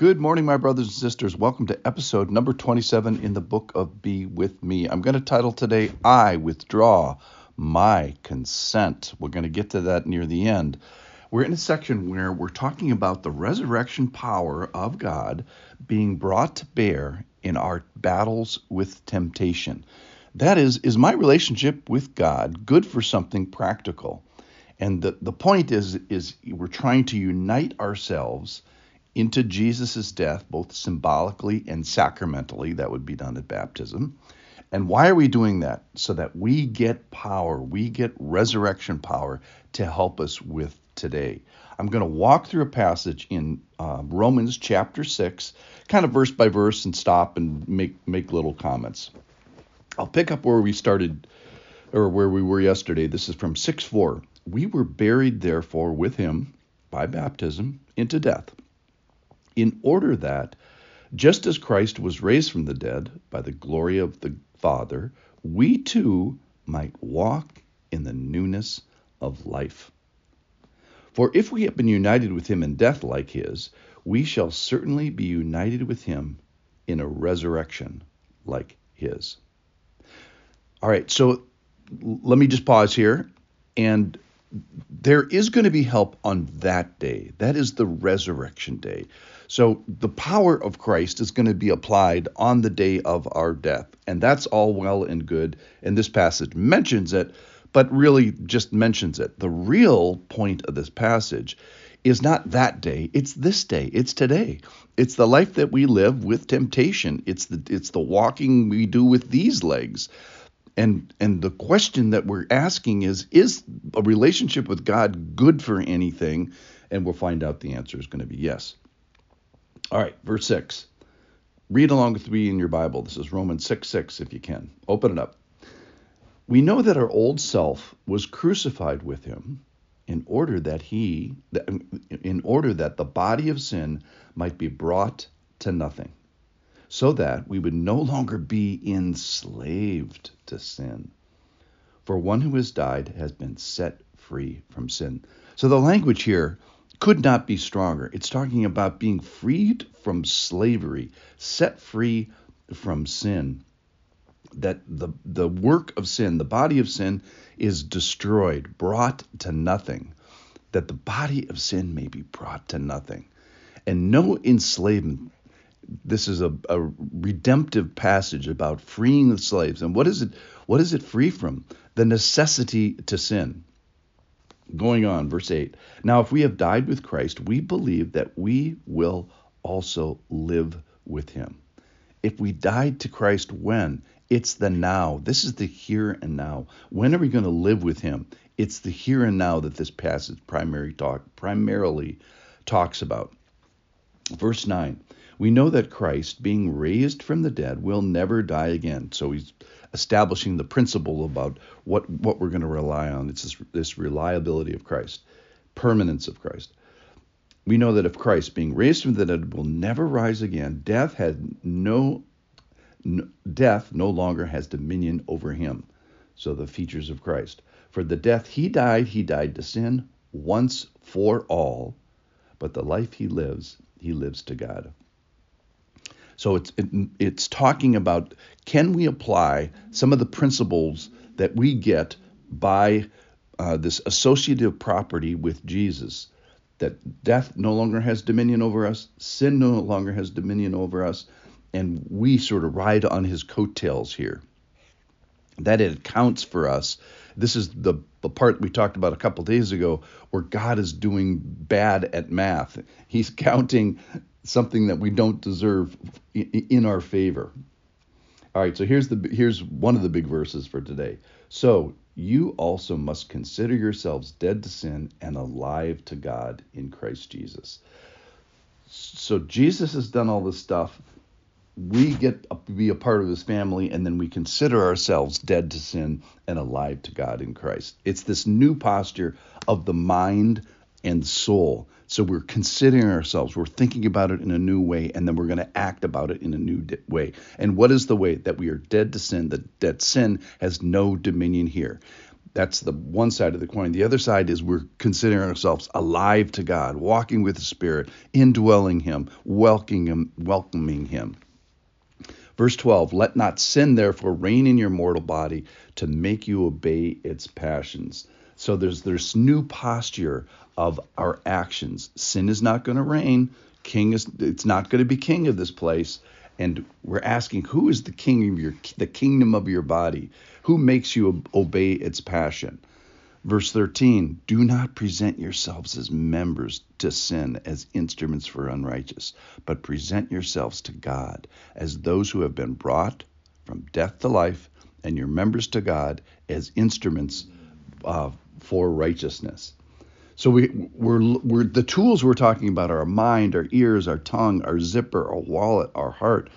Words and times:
Good 0.00 0.18
morning, 0.18 0.46
my 0.46 0.56
brothers 0.56 0.86
and 0.86 0.94
sisters. 0.94 1.36
Welcome 1.36 1.66
to 1.66 1.78
episode 1.86 2.30
number 2.30 2.54
27 2.54 3.20
in 3.22 3.34
the 3.34 3.42
book 3.42 3.72
of 3.74 4.00
Be 4.00 4.24
With 4.24 4.62
Me. 4.62 4.86
I'm 4.86 5.02
going 5.02 5.12
to 5.12 5.20
title 5.20 5.52
today, 5.52 5.92
I 6.02 6.36
Withdraw 6.36 7.18
My 7.58 8.14
Consent. 8.22 9.12
We're 9.18 9.28
going 9.28 9.42
to 9.42 9.50
get 9.50 9.68
to 9.72 9.82
that 9.82 10.06
near 10.06 10.24
the 10.24 10.48
end. 10.48 10.78
We're 11.30 11.42
in 11.42 11.52
a 11.52 11.58
section 11.58 12.08
where 12.08 12.32
we're 12.32 12.48
talking 12.48 12.92
about 12.92 13.22
the 13.22 13.30
resurrection 13.30 14.08
power 14.08 14.70
of 14.72 14.96
God 14.96 15.44
being 15.86 16.16
brought 16.16 16.56
to 16.56 16.64
bear 16.64 17.26
in 17.42 17.58
our 17.58 17.84
battles 17.94 18.60
with 18.70 19.04
temptation. 19.04 19.84
That 20.34 20.56
is, 20.56 20.78
is 20.78 20.96
my 20.96 21.12
relationship 21.12 21.90
with 21.90 22.14
God 22.14 22.64
good 22.64 22.86
for 22.86 23.02
something 23.02 23.44
practical? 23.44 24.24
And 24.78 25.02
the, 25.02 25.18
the 25.20 25.32
point 25.32 25.70
is, 25.70 25.96
is 26.08 26.36
we're 26.46 26.68
trying 26.68 27.04
to 27.04 27.18
unite 27.18 27.78
ourselves 27.78 28.62
into 29.14 29.42
Jesus' 29.42 30.12
death, 30.12 30.44
both 30.50 30.72
symbolically 30.72 31.64
and 31.66 31.86
sacramentally. 31.86 32.74
That 32.74 32.90
would 32.90 33.04
be 33.04 33.16
done 33.16 33.36
at 33.36 33.48
baptism. 33.48 34.18
And 34.72 34.88
why 34.88 35.08
are 35.08 35.14
we 35.14 35.28
doing 35.28 35.60
that? 35.60 35.82
So 35.96 36.12
that 36.14 36.36
we 36.36 36.66
get 36.66 37.10
power, 37.10 37.60
we 37.60 37.90
get 37.90 38.12
resurrection 38.18 39.00
power 39.00 39.40
to 39.72 39.84
help 39.84 40.20
us 40.20 40.40
with 40.40 40.78
today. 40.94 41.42
I'm 41.78 41.86
going 41.86 42.00
to 42.00 42.06
walk 42.06 42.46
through 42.46 42.62
a 42.62 42.66
passage 42.66 43.26
in 43.30 43.62
uh, 43.78 44.02
Romans 44.04 44.58
chapter 44.58 45.02
6, 45.02 45.52
kind 45.88 46.04
of 46.04 46.12
verse 46.12 46.30
by 46.30 46.48
verse, 46.48 46.84
and 46.84 46.94
stop 46.94 47.36
and 47.36 47.66
make, 47.66 47.96
make 48.06 48.32
little 48.32 48.54
comments. 48.54 49.10
I'll 49.98 50.06
pick 50.06 50.30
up 50.30 50.44
where 50.44 50.60
we 50.60 50.72
started 50.72 51.26
or 51.92 52.08
where 52.08 52.28
we 52.28 52.42
were 52.42 52.60
yesterday. 52.60 53.06
This 53.06 53.28
is 53.28 53.34
from 53.34 53.56
6 53.56 53.82
4. 53.82 54.22
We 54.46 54.66
were 54.66 54.84
buried, 54.84 55.40
therefore, 55.40 55.92
with 55.92 56.16
him 56.16 56.54
by 56.90 57.06
baptism 57.06 57.80
into 57.96 58.20
death 58.20 58.54
in 59.60 59.80
order 59.82 60.16
that, 60.16 60.56
just 61.14 61.46
as 61.46 61.58
Christ 61.58 61.98
was 61.98 62.22
raised 62.22 62.52
from 62.52 62.64
the 62.64 62.74
dead 62.74 63.10
by 63.30 63.40
the 63.40 63.52
glory 63.52 63.98
of 63.98 64.20
the 64.20 64.34
Father, 64.58 65.12
we 65.42 65.78
too 65.78 66.38
might 66.66 66.94
walk 67.02 67.62
in 67.90 68.04
the 68.04 68.12
newness 68.12 68.80
of 69.20 69.46
life. 69.46 69.90
For 71.12 71.30
if 71.34 71.50
we 71.50 71.64
have 71.64 71.76
been 71.76 71.88
united 71.88 72.32
with 72.32 72.46
him 72.46 72.62
in 72.62 72.76
death 72.76 73.02
like 73.02 73.30
his, 73.30 73.70
we 74.04 74.24
shall 74.24 74.50
certainly 74.50 75.10
be 75.10 75.24
united 75.24 75.82
with 75.82 76.04
him 76.04 76.38
in 76.86 77.00
a 77.00 77.06
resurrection 77.06 78.02
like 78.44 78.76
his. 78.94 79.36
All 80.82 80.88
right, 80.88 81.10
so 81.10 81.42
let 82.00 82.38
me 82.38 82.46
just 82.46 82.64
pause 82.64 82.94
here. 82.94 83.28
And 83.76 84.18
there 84.90 85.22
is 85.24 85.48
going 85.48 85.64
to 85.64 85.70
be 85.70 85.82
help 85.82 86.16
on 86.24 86.48
that 86.58 86.98
day. 86.98 87.32
That 87.38 87.56
is 87.56 87.74
the 87.74 87.86
resurrection 87.86 88.76
day. 88.76 89.06
So 89.48 89.82
the 89.88 90.08
power 90.08 90.62
of 90.62 90.78
Christ 90.78 91.20
is 91.20 91.30
going 91.30 91.46
to 91.46 91.54
be 91.54 91.70
applied 91.70 92.28
on 92.36 92.60
the 92.60 92.70
day 92.70 93.00
of 93.00 93.26
our 93.32 93.52
death. 93.52 93.86
And 94.06 94.20
that's 94.20 94.46
all 94.46 94.74
well 94.74 95.04
and 95.04 95.26
good. 95.26 95.56
And 95.82 95.96
this 95.96 96.08
passage 96.08 96.54
mentions 96.54 97.12
it, 97.12 97.34
but 97.72 97.90
really 97.92 98.32
just 98.44 98.72
mentions 98.72 99.18
it. 99.18 99.38
The 99.38 99.50
real 99.50 100.18
point 100.28 100.64
of 100.66 100.74
this 100.74 100.90
passage 100.90 101.56
is 102.04 102.22
not 102.22 102.50
that 102.52 102.80
day, 102.80 103.10
it's 103.12 103.34
this 103.34 103.64
day, 103.64 103.90
it's 103.92 104.14
today. 104.14 104.60
It's 104.96 105.16
the 105.16 105.26
life 105.26 105.54
that 105.54 105.72
we 105.72 105.86
live 105.86 106.24
with 106.24 106.46
temptation. 106.46 107.22
It's 107.26 107.46
the 107.46 107.62
it's 107.68 107.90
the 107.90 108.00
walking 108.00 108.68
we 108.68 108.86
do 108.86 109.04
with 109.04 109.30
these 109.30 109.62
legs. 109.62 110.08
And 110.80 111.12
and 111.20 111.42
the 111.42 111.50
question 111.50 112.10
that 112.10 112.24
we're 112.24 112.46
asking 112.50 113.02
is 113.02 113.26
is 113.30 113.62
a 113.92 114.00
relationship 114.00 114.66
with 114.66 114.82
God 114.82 115.36
good 115.36 115.62
for 115.62 115.78
anything? 115.78 116.54
And 116.90 117.04
we'll 117.04 117.12
find 117.12 117.44
out 117.44 117.60
the 117.60 117.74
answer 117.74 118.00
is 118.00 118.06
going 118.06 118.20
to 118.20 118.26
be 118.26 118.38
yes. 118.38 118.76
All 119.92 120.00
right, 120.00 120.16
verse 120.24 120.46
6. 120.46 120.86
Read 121.68 121.90
along 121.90 122.14
with 122.14 122.30
me 122.30 122.48
in 122.48 122.58
your 122.58 122.68
Bible. 122.68 123.02
This 123.02 123.18
is 123.18 123.30
Romans 123.30 123.66
6 123.66 123.86
6, 123.86 124.20
if 124.22 124.32
you 124.32 124.40
can. 124.40 124.70
Open 124.88 125.12
it 125.12 125.18
up. 125.18 125.36
We 126.48 126.62
know 126.62 126.80
that 126.80 126.96
our 126.96 127.10
old 127.10 127.42
self 127.42 127.94
was 128.06 128.24
crucified 128.24 129.02
with 129.02 129.22
him 129.22 129.60
in 130.06 130.22
order 130.24 130.60
that 130.60 130.80
he 130.80 131.34
in 132.22 132.40
order 132.42 132.72
that 132.72 132.96
the 132.96 133.04
body 133.04 133.50
of 133.50 133.60
sin 133.60 134.02
might 134.34 134.56
be 134.56 134.68
brought 134.68 135.26
to 135.58 135.72
nothing 135.72 136.12
so 136.90 137.12
that 137.12 137.48
we 137.48 137.58
would 137.58 137.72
no 137.72 137.96
longer 137.96 138.36
be 138.36 138.78
enslaved 138.84 140.30
to 140.44 140.58
sin 140.58 141.10
for 142.04 142.18
one 142.18 142.42
who 142.42 142.54
has 142.56 142.70
died 142.70 143.08
has 143.16 143.32
been 143.32 143.56
set 143.56 144.02
free 144.18 144.60
from 144.68 144.90
sin 144.90 145.24
so 145.56 145.68
the 145.68 145.80
language 145.80 146.24
here 146.24 146.58
could 147.00 147.24
not 147.24 147.46
be 147.46 147.56
stronger. 147.56 148.10
It's 148.12 148.28
talking 148.28 148.64
about 148.64 149.00
being 149.00 149.20
freed 149.20 149.86
from 150.02 150.24
slavery, 150.24 151.10
set 151.38 151.80
free 151.80 152.30
from 152.72 153.06
sin. 153.06 153.64
That 154.54 154.80
the, 154.86 155.08
the 155.24 155.48
work 155.48 155.96
of 155.96 156.08
sin, 156.08 156.38
the 156.38 156.44
body 156.44 156.78
of 156.78 156.88
sin, 156.88 157.22
is 157.56 157.82
destroyed, 157.82 158.76
brought 158.76 159.22
to 159.40 159.50
nothing. 159.50 160.12
That 160.72 160.88
the 160.88 160.94
body 160.94 161.48
of 161.48 161.58
sin 161.58 161.94
may 161.94 162.06
be 162.06 162.22
brought 162.22 162.68
to 162.68 162.78
nothing. 162.78 163.26
And 163.86 164.10
no 164.10 164.38
enslavement. 164.44 165.32
This 166.04 166.28
is 166.28 166.40
a, 166.40 166.52
a 166.68 166.80
redemptive 166.80 167.94
passage 167.94 168.48
about 168.48 168.80
freeing 168.80 169.30
the 169.30 169.38
slaves. 169.38 169.82
And 169.82 169.94
what 169.94 170.06
is 170.06 170.22
it? 170.22 170.34
What 170.66 170.80
is 170.80 170.94
it 170.94 171.02
free 171.02 171.30
from? 171.30 171.64
The 171.94 172.04
necessity 172.04 172.94
to 173.06 173.18
sin. 173.18 173.64
Going 174.76 175.04
on, 175.04 175.28
verse 175.28 175.50
8. 175.50 175.76
Now, 176.04 176.20
if 176.20 176.30
we 176.30 176.42
have 176.42 176.56
died 176.56 176.86
with 176.86 177.02
Christ, 177.02 177.40
we 177.40 177.60
believe 177.60 178.12
that 178.12 178.38
we 178.38 178.76
will 178.86 179.28
also 179.62 180.20
live 180.30 180.76
with 181.04 181.30
him. 181.30 181.58
If 182.22 182.38
we 182.38 182.52
died 182.52 183.00
to 183.00 183.08
Christ 183.08 183.52
when? 183.52 184.02
It's 184.28 184.54
the 184.54 184.70
now. 184.70 185.20
This 185.24 185.44
is 185.44 185.54
the 185.54 185.66
here 185.66 186.16
and 186.22 186.36
now. 186.36 186.68
When 186.90 187.14
are 187.14 187.18
we 187.18 187.28
going 187.28 187.44
to 187.44 187.50
live 187.50 187.82
with 187.82 188.00
him? 188.00 188.26
It's 188.56 188.78
the 188.80 188.90
here 188.90 189.24
and 189.24 189.38
now 189.38 189.60
that 189.60 189.74
this 189.74 189.90
passage 189.90 190.38
primary 190.46 190.92
talk, 190.92 191.24
primarily 191.34 192.18
talks 192.66 193.02
about. 193.02 193.32
Verse 194.30 194.66
9. 194.66 195.00
We 195.38 195.50
know 195.50 195.70
that 195.70 195.90
Christ, 195.90 196.42
being 196.42 196.76
raised 196.76 197.22
from 197.22 197.42
the 197.42 197.50
dead, 197.50 197.82
will 197.82 198.02
never 198.02 198.42
die 198.42 198.68
again. 198.68 199.10
So 199.12 199.30
he's 199.30 199.52
establishing 199.92 200.56
the 200.56 200.64
principle 200.64 201.24
about 201.24 201.58
what, 201.84 202.08
what 202.08 202.38
we're 202.38 202.50
going 202.50 202.60
to 202.60 202.66
rely 202.66 203.10
on. 203.10 203.28
It's 203.28 203.42
this, 203.42 203.56
this 203.72 203.98
reliability 203.98 204.74
of 204.74 204.84
Christ, 204.84 205.22
permanence 205.74 206.28
of 206.28 206.40
Christ. 206.40 206.74
We 207.66 207.78
know 207.78 207.92
that 207.94 208.06
if 208.06 208.18
Christ, 208.18 208.54
being 208.54 208.74
raised 208.74 209.02
from 209.02 209.14
the 209.14 209.26
dead, 209.26 209.54
will 209.54 209.64
never 209.64 210.06
rise 210.06 210.42
again, 210.42 210.82
death 210.84 211.14
had 211.14 211.64
no, 211.64 212.24
no 213.04 213.28
death 213.52 213.94
no 213.94 214.10
longer 214.10 214.46
has 214.46 214.66
dominion 214.66 215.24
over 215.28 215.52
him. 215.52 215.84
So 216.34 216.54
the 216.54 216.66
features 216.66 217.10
of 217.10 217.22
Christ. 217.22 217.62
For 217.90 218.04
the 218.04 218.16
death 218.16 218.46
he 218.46 218.68
died, 218.68 219.08
he 219.08 219.22
died 219.22 219.54
to 219.56 219.62
sin 219.62 220.08
once 220.32 220.86
for 221.00 221.42
all, 221.48 221.96
but 222.60 222.74
the 222.74 222.84
life 222.84 223.12
he 223.14 223.26
lives, 223.26 223.76
he 223.98 224.12
lives 224.12 224.42
to 224.42 224.54
God. 224.54 224.92
So 226.36 226.54
it's 226.54 226.72
it, 226.76 226.86
it's 227.18 227.48
talking 227.48 227.96
about 227.96 228.34
can 228.64 228.92
we 228.92 229.06
apply 229.06 229.70
some 229.90 230.12
of 230.12 230.20
the 230.20 230.26
principles 230.26 231.10
that 231.36 231.56
we 231.56 231.74
get 231.74 232.14
by 232.48 233.06
uh, 233.58 233.76
this 233.76 234.00
associative 234.06 234.78
property 234.78 235.34
with 235.34 235.64
Jesus, 235.66 236.28
that 236.78 237.22
death 237.22 237.56
no 237.56 237.74
longer 237.74 238.00
has 238.00 238.22
dominion 238.22 238.62
over 238.62 238.86
us, 238.86 239.08
sin 239.18 239.58
no 239.58 239.80
longer 239.80 240.12
has 240.12 240.30
dominion 240.30 240.74
over 240.74 241.04
us, 241.04 241.26
and 241.74 242.06
we 242.08 242.38
sort 242.38 242.64
of 242.64 242.76
ride 242.76 243.04
on 243.04 243.24
his 243.24 243.42
coattails 243.42 244.14
here. 244.14 244.40
That 245.64 245.80
it 245.80 245.98
accounts 245.98 246.42
for 246.42 246.68
us. 246.68 246.98
This 247.36 247.56
is 247.56 247.70
the, 247.70 247.94
the 248.20 248.28
part 248.28 248.60
we 248.60 248.70
talked 248.70 248.96
about 248.96 249.12
a 249.12 249.16
couple 249.16 249.44
days 249.44 249.72
ago 249.72 250.02
where 250.30 250.42
God 250.42 250.78
is 250.78 250.92
doing 250.92 251.40
bad 251.42 252.04
at 252.04 252.30
math. 252.30 252.78
He's 253.08 253.30
counting 253.36 254.00
something 254.44 254.88
that 254.88 254.98
we 254.98 255.10
don't 255.10 255.40
deserve 255.40 255.96
in 256.34 256.86
our 256.86 257.00
favor. 257.00 257.52
All 258.54 258.62
right, 258.62 258.76
so 258.76 258.84
here's 258.84 259.08
the 259.08 259.28
here's 259.32 259.62
one 259.62 259.94
of 259.94 260.02
the 260.02 260.08
big 260.08 260.26
verses 260.26 260.66
for 260.66 260.80
today. 260.80 261.18
So 261.48 261.94
you 262.16 262.54
also 262.58 262.96
must 262.96 263.28
consider 263.28 263.74
yourselves 263.74 264.32
dead 264.32 264.64
to 264.64 264.68
sin 264.68 265.12
and 265.20 265.36
alive 265.36 266.04
to 266.06 266.16
God 266.16 266.62
in 266.74 266.90
Christ 266.90 267.30
Jesus. 267.30 267.78
So 268.88 269.38
Jesus 269.38 269.92
has 269.92 270.08
done 270.08 270.28
all 270.28 270.40
this 270.40 270.58
stuff. 270.58 271.00
We 271.76 272.14
get 272.14 272.48
to 272.50 272.72
be 272.72 272.88
a 272.90 272.94
part 272.94 273.22
of 273.22 273.28
his 273.28 273.42
family, 273.42 273.90
and 273.90 274.04
then 274.04 274.18
we 274.18 274.28
consider 274.28 274.84
ourselves 274.84 275.38
dead 275.38 275.70
to 275.70 275.80
sin 275.80 276.22
and 276.46 276.58
alive 276.58 277.02
to 277.02 277.12
God 277.12 277.40
in 277.40 277.54
Christ. 277.54 277.96
It's 278.04 278.22
this 278.22 278.46
new 278.46 278.74
posture 278.74 279.36
of 279.66 279.86
the 279.86 279.94
mind 279.94 280.66
and 281.02 281.26
soul. 281.26 281.88
So 282.06 282.24
we're 282.24 282.40
considering 282.40 283.08
ourselves, 283.08 283.56
we're 283.56 283.66
thinking 283.66 284.04
about 284.04 284.32
it 284.32 284.40
in 284.40 284.50
a 284.50 284.58
new 284.58 284.80
way, 284.80 285.12
and 285.14 285.26
then 285.26 285.36
we're 285.36 285.46
going 285.46 285.58
to 285.58 285.78
act 285.78 286.04
about 286.04 286.32
it 286.32 286.42
in 286.42 286.54
a 286.54 286.58
new 286.58 286.84
way. 287.08 287.32
And 287.56 287.76
what 287.76 287.92
is 287.92 288.06
the 288.06 288.16
way 288.16 288.34
that 288.34 288.58
we 288.58 288.68
are 288.68 288.76
dead 288.78 289.12
to 289.12 289.18
sin? 289.18 289.50
That 289.50 289.80
that 289.80 290.02
sin 290.02 290.40
has 290.60 290.82
no 290.82 291.14
dominion 291.14 291.68
here. 291.68 292.00
That's 292.52 292.80
the 292.80 292.92
one 292.92 293.30
side 293.30 293.54
of 293.54 293.60
the 293.60 293.68
coin. 293.68 293.92
The 293.92 294.02
other 294.02 294.18
side 294.18 294.50
is 294.50 294.60
we're 294.60 294.86
considering 294.98 295.48
ourselves 295.48 295.88
alive 295.94 296.50
to 296.52 296.64
God, 296.64 296.96
walking 296.96 297.44
with 297.44 297.54
the 297.54 297.62
Spirit, 297.62 298.08
indwelling 298.32 298.98
Him, 298.98 299.30
welcoming 299.44 300.06
Him, 300.06 300.32
welcoming 300.36 301.06
Him. 301.06 301.36
Verse 302.60 302.76
12, 302.76 303.14
let 303.14 303.36
not 303.36 303.58
sin 303.58 303.94
therefore 303.94 304.34
reign 304.34 304.66
in 304.66 304.76
your 304.76 304.90
mortal 304.90 305.22
body 305.22 305.64
to 305.94 306.06
make 306.06 306.46
you 306.46 306.66
obey 306.66 307.16
its 307.24 307.46
passions. 307.46 308.26
So 308.54 308.76
there's 308.76 309.00
this 309.00 309.34
new 309.34 309.64
posture 309.64 310.46
of 310.76 311.00
our 311.16 311.40
actions. 311.46 312.10
Sin 312.16 312.50
is 312.50 312.60
not 312.60 312.84
going 312.84 312.96
to 312.96 313.02
reign. 313.02 313.48
King 313.82 314.12
is 314.12 314.26
it's 314.38 314.66
not 314.66 314.90
going 314.90 314.98
to 314.98 315.06
be 315.06 315.16
king 315.16 315.48
of 315.48 315.56
this 315.56 315.70
place. 315.70 316.18
And 316.58 316.84
we're 317.02 317.20
asking, 317.20 317.64
who 317.64 317.88
is 317.88 318.02
the 318.02 318.12
king 318.12 318.46
of 318.52 318.60
your 318.60 318.74
the 318.98 319.06
kingdom 319.06 319.54
of 319.54 319.66
your 319.66 319.80
body? 319.80 320.28
Who 320.64 320.76
makes 320.76 321.16
you 321.16 321.42
obey 321.54 321.92
its 321.92 322.20
passion? 322.20 322.78
Verse 323.44 323.72
13, 323.72 324.40
do 324.46 324.64
not 324.64 324.94
present 324.94 325.38
yourselves 325.38 325.96
as 325.96 326.10
members 326.10 326.82
to 326.98 327.10
sin, 327.10 327.58
as 327.64 327.86
instruments 327.94 328.46
for 328.46 328.68
unrighteous, 328.68 329.32
but 329.64 329.82
present 329.82 330.30
yourselves 330.30 330.82
to 330.82 330.92
God 330.92 331.48
as 331.74 331.98
those 331.98 332.30
who 332.30 332.42
have 332.42 332.54
been 332.54 332.74
brought 332.74 333.24
from 333.64 333.86
death 333.92 334.18
to 334.18 334.28
life, 334.28 334.68
and 335.02 335.16
your 335.16 335.26
members 335.26 335.68
to 335.68 335.80
God 335.80 336.20
as 336.48 336.70
instruments 336.76 337.46
uh, 338.04 338.30
for 338.58 338.90
righteousness. 338.90 339.72
So 340.36 340.50
we, 340.50 340.68
we're, 340.94 341.20
we're 341.38 341.64
the 341.64 341.82
tools 341.82 342.24
we're 342.24 342.34
talking 342.34 342.68
about 342.68 342.90
are 342.90 342.98
our 342.98 343.06
mind, 343.06 343.54
our 343.54 343.66
ears, 343.72 344.08
our 344.08 344.18
tongue, 344.18 344.62
our 344.64 344.80
zipper, 344.80 345.28
our 345.28 345.38
wallet, 345.38 345.90
our 345.94 346.10
heart, 346.10 346.50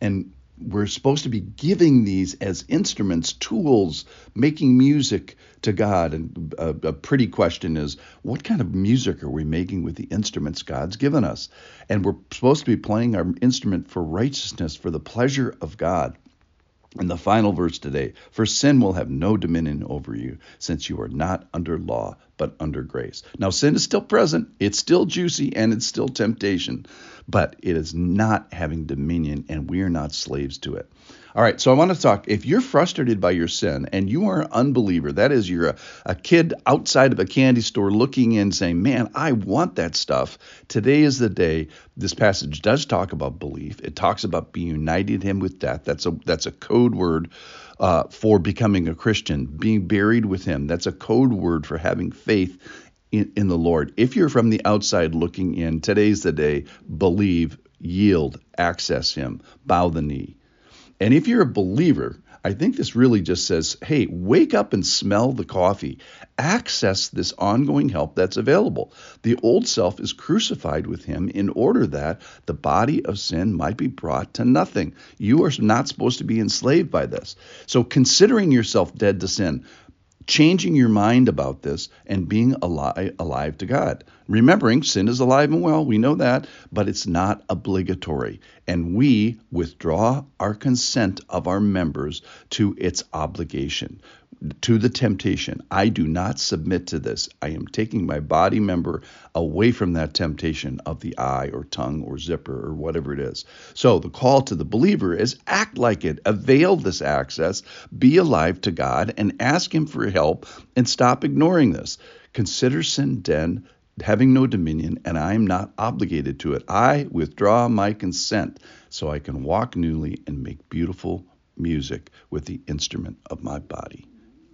and 0.00 0.32
we're 0.60 0.86
supposed 0.86 1.24
to 1.24 1.28
be 1.28 1.40
giving 1.40 2.04
these 2.04 2.34
as 2.34 2.64
instruments, 2.68 3.32
tools, 3.32 4.04
making 4.34 4.76
music 4.76 5.36
to 5.62 5.72
God. 5.72 6.14
And 6.14 6.54
a, 6.58 6.68
a, 6.68 6.92
pretty 6.92 7.28
question 7.28 7.76
is, 7.76 7.96
what 8.22 8.44
kind 8.44 8.60
of 8.60 8.74
music 8.74 9.22
are 9.22 9.30
we 9.30 9.44
making 9.44 9.82
with 9.82 9.96
the 9.96 10.04
instruments 10.04 10.62
God's 10.62 10.96
given 10.96 11.24
us? 11.24 11.48
And 11.88 12.04
we're 12.04 12.16
supposed 12.32 12.64
to 12.64 12.70
be 12.70 12.80
playing 12.80 13.16
our 13.16 13.26
instrument 13.40 13.90
for 13.90 14.02
righteousness, 14.02 14.76
for 14.76 14.90
the 14.90 15.00
pleasure 15.00 15.54
of 15.60 15.76
God. 15.76 16.16
And 16.98 17.10
the 17.10 17.18
final 17.18 17.52
verse 17.52 17.78
today 17.78 18.14
For 18.30 18.46
sin 18.46 18.80
will 18.80 18.94
have 18.94 19.10
no 19.10 19.36
dominion 19.36 19.84
over 19.86 20.14
you, 20.16 20.38
since 20.58 20.88
you 20.88 21.00
are 21.02 21.08
not 21.08 21.46
under 21.52 21.78
law, 21.78 22.16
but 22.38 22.54
under 22.58 22.82
grace. 22.82 23.22
Now, 23.38 23.50
sin 23.50 23.74
is 23.74 23.84
still 23.84 24.00
present, 24.00 24.48
it's 24.58 24.78
still 24.78 25.04
juicy, 25.04 25.54
and 25.54 25.72
it's 25.74 25.86
still 25.86 26.08
temptation, 26.08 26.86
but 27.28 27.56
it 27.62 27.76
is 27.76 27.94
not 27.94 28.54
having 28.54 28.86
dominion, 28.86 29.44
and 29.50 29.68
we 29.68 29.82
are 29.82 29.90
not 29.90 30.14
slaves 30.14 30.56
to 30.58 30.76
it. 30.76 30.90
All 31.34 31.44
right, 31.44 31.60
so 31.60 31.70
I 31.70 31.74
want 31.74 31.94
to 31.94 32.00
talk. 32.00 32.24
If 32.26 32.46
you're 32.46 32.60
frustrated 32.60 33.20
by 33.20 33.32
your 33.32 33.46
sin 33.46 33.90
and 33.92 34.10
you 34.10 34.28
are 34.28 34.40
an 34.40 34.48
unbeliever, 34.50 35.12
that 35.12 35.30
is, 35.30 35.48
you're 35.48 35.68
a, 35.68 35.76
a 36.06 36.14
kid 36.14 36.54
outside 36.66 37.12
of 37.12 37.20
a 37.20 37.26
candy 37.26 37.60
store 37.60 37.92
looking 37.92 38.32
in 38.32 38.50
saying, 38.50 38.82
Man, 38.82 39.10
I 39.14 39.32
want 39.32 39.76
that 39.76 39.94
stuff. 39.94 40.38
Today 40.68 41.02
is 41.02 41.18
the 41.18 41.28
day. 41.28 41.68
This 41.96 42.14
passage 42.14 42.62
does 42.62 42.86
talk 42.86 43.12
about 43.12 43.38
belief, 43.38 43.78
it 43.80 43.94
talks 43.94 44.24
about 44.24 44.52
being 44.52 44.68
united 44.68 45.22
him 45.22 45.38
with 45.38 45.58
death. 45.58 45.82
That's 45.84 46.06
a, 46.06 46.12
that's 46.24 46.46
a 46.46 46.50
code 46.50 46.94
word. 46.94 47.30
Uh, 47.80 48.02
for 48.08 48.40
becoming 48.40 48.88
a 48.88 48.94
Christian, 48.94 49.46
being 49.46 49.86
buried 49.86 50.24
with 50.24 50.44
Him. 50.44 50.66
That's 50.66 50.86
a 50.86 50.92
code 50.92 51.32
word 51.32 51.64
for 51.64 51.78
having 51.78 52.10
faith 52.10 52.58
in, 53.12 53.32
in, 53.36 53.46
the 53.46 53.56
Lord. 53.56 53.94
If 53.96 54.16
you're 54.16 54.28
from 54.28 54.50
the 54.50 54.60
outside 54.64 55.14
looking 55.14 55.54
in, 55.54 55.80
today's 55.80 56.24
the 56.24 56.32
day. 56.32 56.64
Believe, 56.96 57.56
yield, 57.78 58.40
access 58.56 59.14
Him, 59.14 59.40
bow 59.64 59.90
the 59.90 60.02
knee. 60.02 60.36
And 60.98 61.14
if 61.14 61.28
you're 61.28 61.42
a 61.42 61.46
believer, 61.46 62.20
I 62.44 62.52
think 62.52 62.76
this 62.76 62.96
really 62.96 63.20
just 63.20 63.46
says, 63.46 63.76
hey, 63.82 64.06
wake 64.08 64.54
up 64.54 64.72
and 64.72 64.86
smell 64.86 65.32
the 65.32 65.44
coffee. 65.44 65.98
Access 66.38 67.08
this 67.08 67.32
ongoing 67.36 67.88
help 67.88 68.14
that's 68.14 68.36
available. 68.36 68.92
The 69.22 69.38
old 69.42 69.66
self 69.66 70.00
is 70.00 70.12
crucified 70.12 70.86
with 70.86 71.04
him 71.04 71.28
in 71.28 71.48
order 71.50 71.86
that 71.88 72.22
the 72.46 72.54
body 72.54 73.04
of 73.04 73.18
sin 73.18 73.54
might 73.54 73.76
be 73.76 73.88
brought 73.88 74.34
to 74.34 74.44
nothing. 74.44 74.94
You 75.18 75.44
are 75.44 75.52
not 75.58 75.88
supposed 75.88 76.18
to 76.18 76.24
be 76.24 76.40
enslaved 76.40 76.90
by 76.90 77.06
this. 77.06 77.36
So, 77.66 77.82
considering 77.82 78.52
yourself 78.52 78.94
dead 78.94 79.20
to 79.20 79.28
sin, 79.28 79.64
changing 80.28 80.76
your 80.76 80.90
mind 80.90 81.26
about 81.26 81.62
this 81.62 81.88
and 82.06 82.28
being 82.28 82.54
alive, 82.62 83.14
alive 83.18 83.58
to 83.58 83.66
God. 83.66 84.04
Remembering 84.28 84.82
sin 84.82 85.08
is 85.08 85.20
alive 85.20 85.50
and 85.50 85.62
well, 85.62 85.84
we 85.84 85.96
know 85.96 86.14
that, 86.16 86.46
but 86.70 86.88
it's 86.88 87.06
not 87.06 87.42
obligatory. 87.48 88.40
And 88.66 88.94
we 88.94 89.40
withdraw 89.50 90.24
our 90.38 90.54
consent 90.54 91.22
of 91.30 91.48
our 91.48 91.60
members 91.60 92.20
to 92.50 92.76
its 92.78 93.02
obligation 93.14 94.02
to 94.60 94.78
the 94.78 94.88
temptation. 94.88 95.62
I 95.70 95.88
do 95.88 96.06
not 96.06 96.38
submit 96.38 96.88
to 96.88 96.98
this. 96.98 97.28
I 97.42 97.48
am 97.48 97.66
taking 97.66 98.06
my 98.06 98.20
body 98.20 98.60
member 98.60 99.02
away 99.34 99.72
from 99.72 99.94
that 99.94 100.14
temptation 100.14 100.80
of 100.86 101.00
the 101.00 101.18
eye 101.18 101.50
or 101.52 101.64
tongue 101.64 102.02
or 102.02 102.18
zipper 102.18 102.66
or 102.66 102.74
whatever 102.74 103.12
it 103.12 103.20
is. 103.20 103.44
So 103.74 103.98
the 103.98 104.10
call 104.10 104.42
to 104.42 104.54
the 104.54 104.64
believer 104.64 105.14
is 105.14 105.38
act 105.46 105.76
like 105.78 106.04
it, 106.04 106.20
avail 106.24 106.76
this 106.76 107.02
access, 107.02 107.62
be 107.96 108.16
alive 108.16 108.60
to 108.62 108.70
God, 108.70 109.14
and 109.16 109.36
ask 109.40 109.74
Him 109.74 109.86
for 109.86 110.08
help 110.08 110.46
and 110.76 110.88
stop 110.88 111.24
ignoring 111.24 111.72
this. 111.72 111.98
Consider 112.32 112.82
sin 112.82 113.20
dead 113.20 113.64
having 114.02 114.32
no 114.32 114.46
dominion, 114.46 115.00
and 115.04 115.18
I 115.18 115.34
am 115.34 115.46
not 115.46 115.72
obligated 115.76 116.40
to 116.40 116.54
it. 116.54 116.62
I 116.68 117.08
withdraw 117.10 117.68
my 117.68 117.92
consent 117.92 118.60
so 118.90 119.10
I 119.10 119.18
can 119.18 119.42
walk 119.42 119.76
newly 119.76 120.22
and 120.26 120.42
make 120.42 120.68
beautiful 120.68 121.26
music 121.56 122.10
with 122.30 122.44
the 122.44 122.60
instrument 122.68 123.18
of 123.28 123.42
my 123.42 123.58
body. 123.58 124.06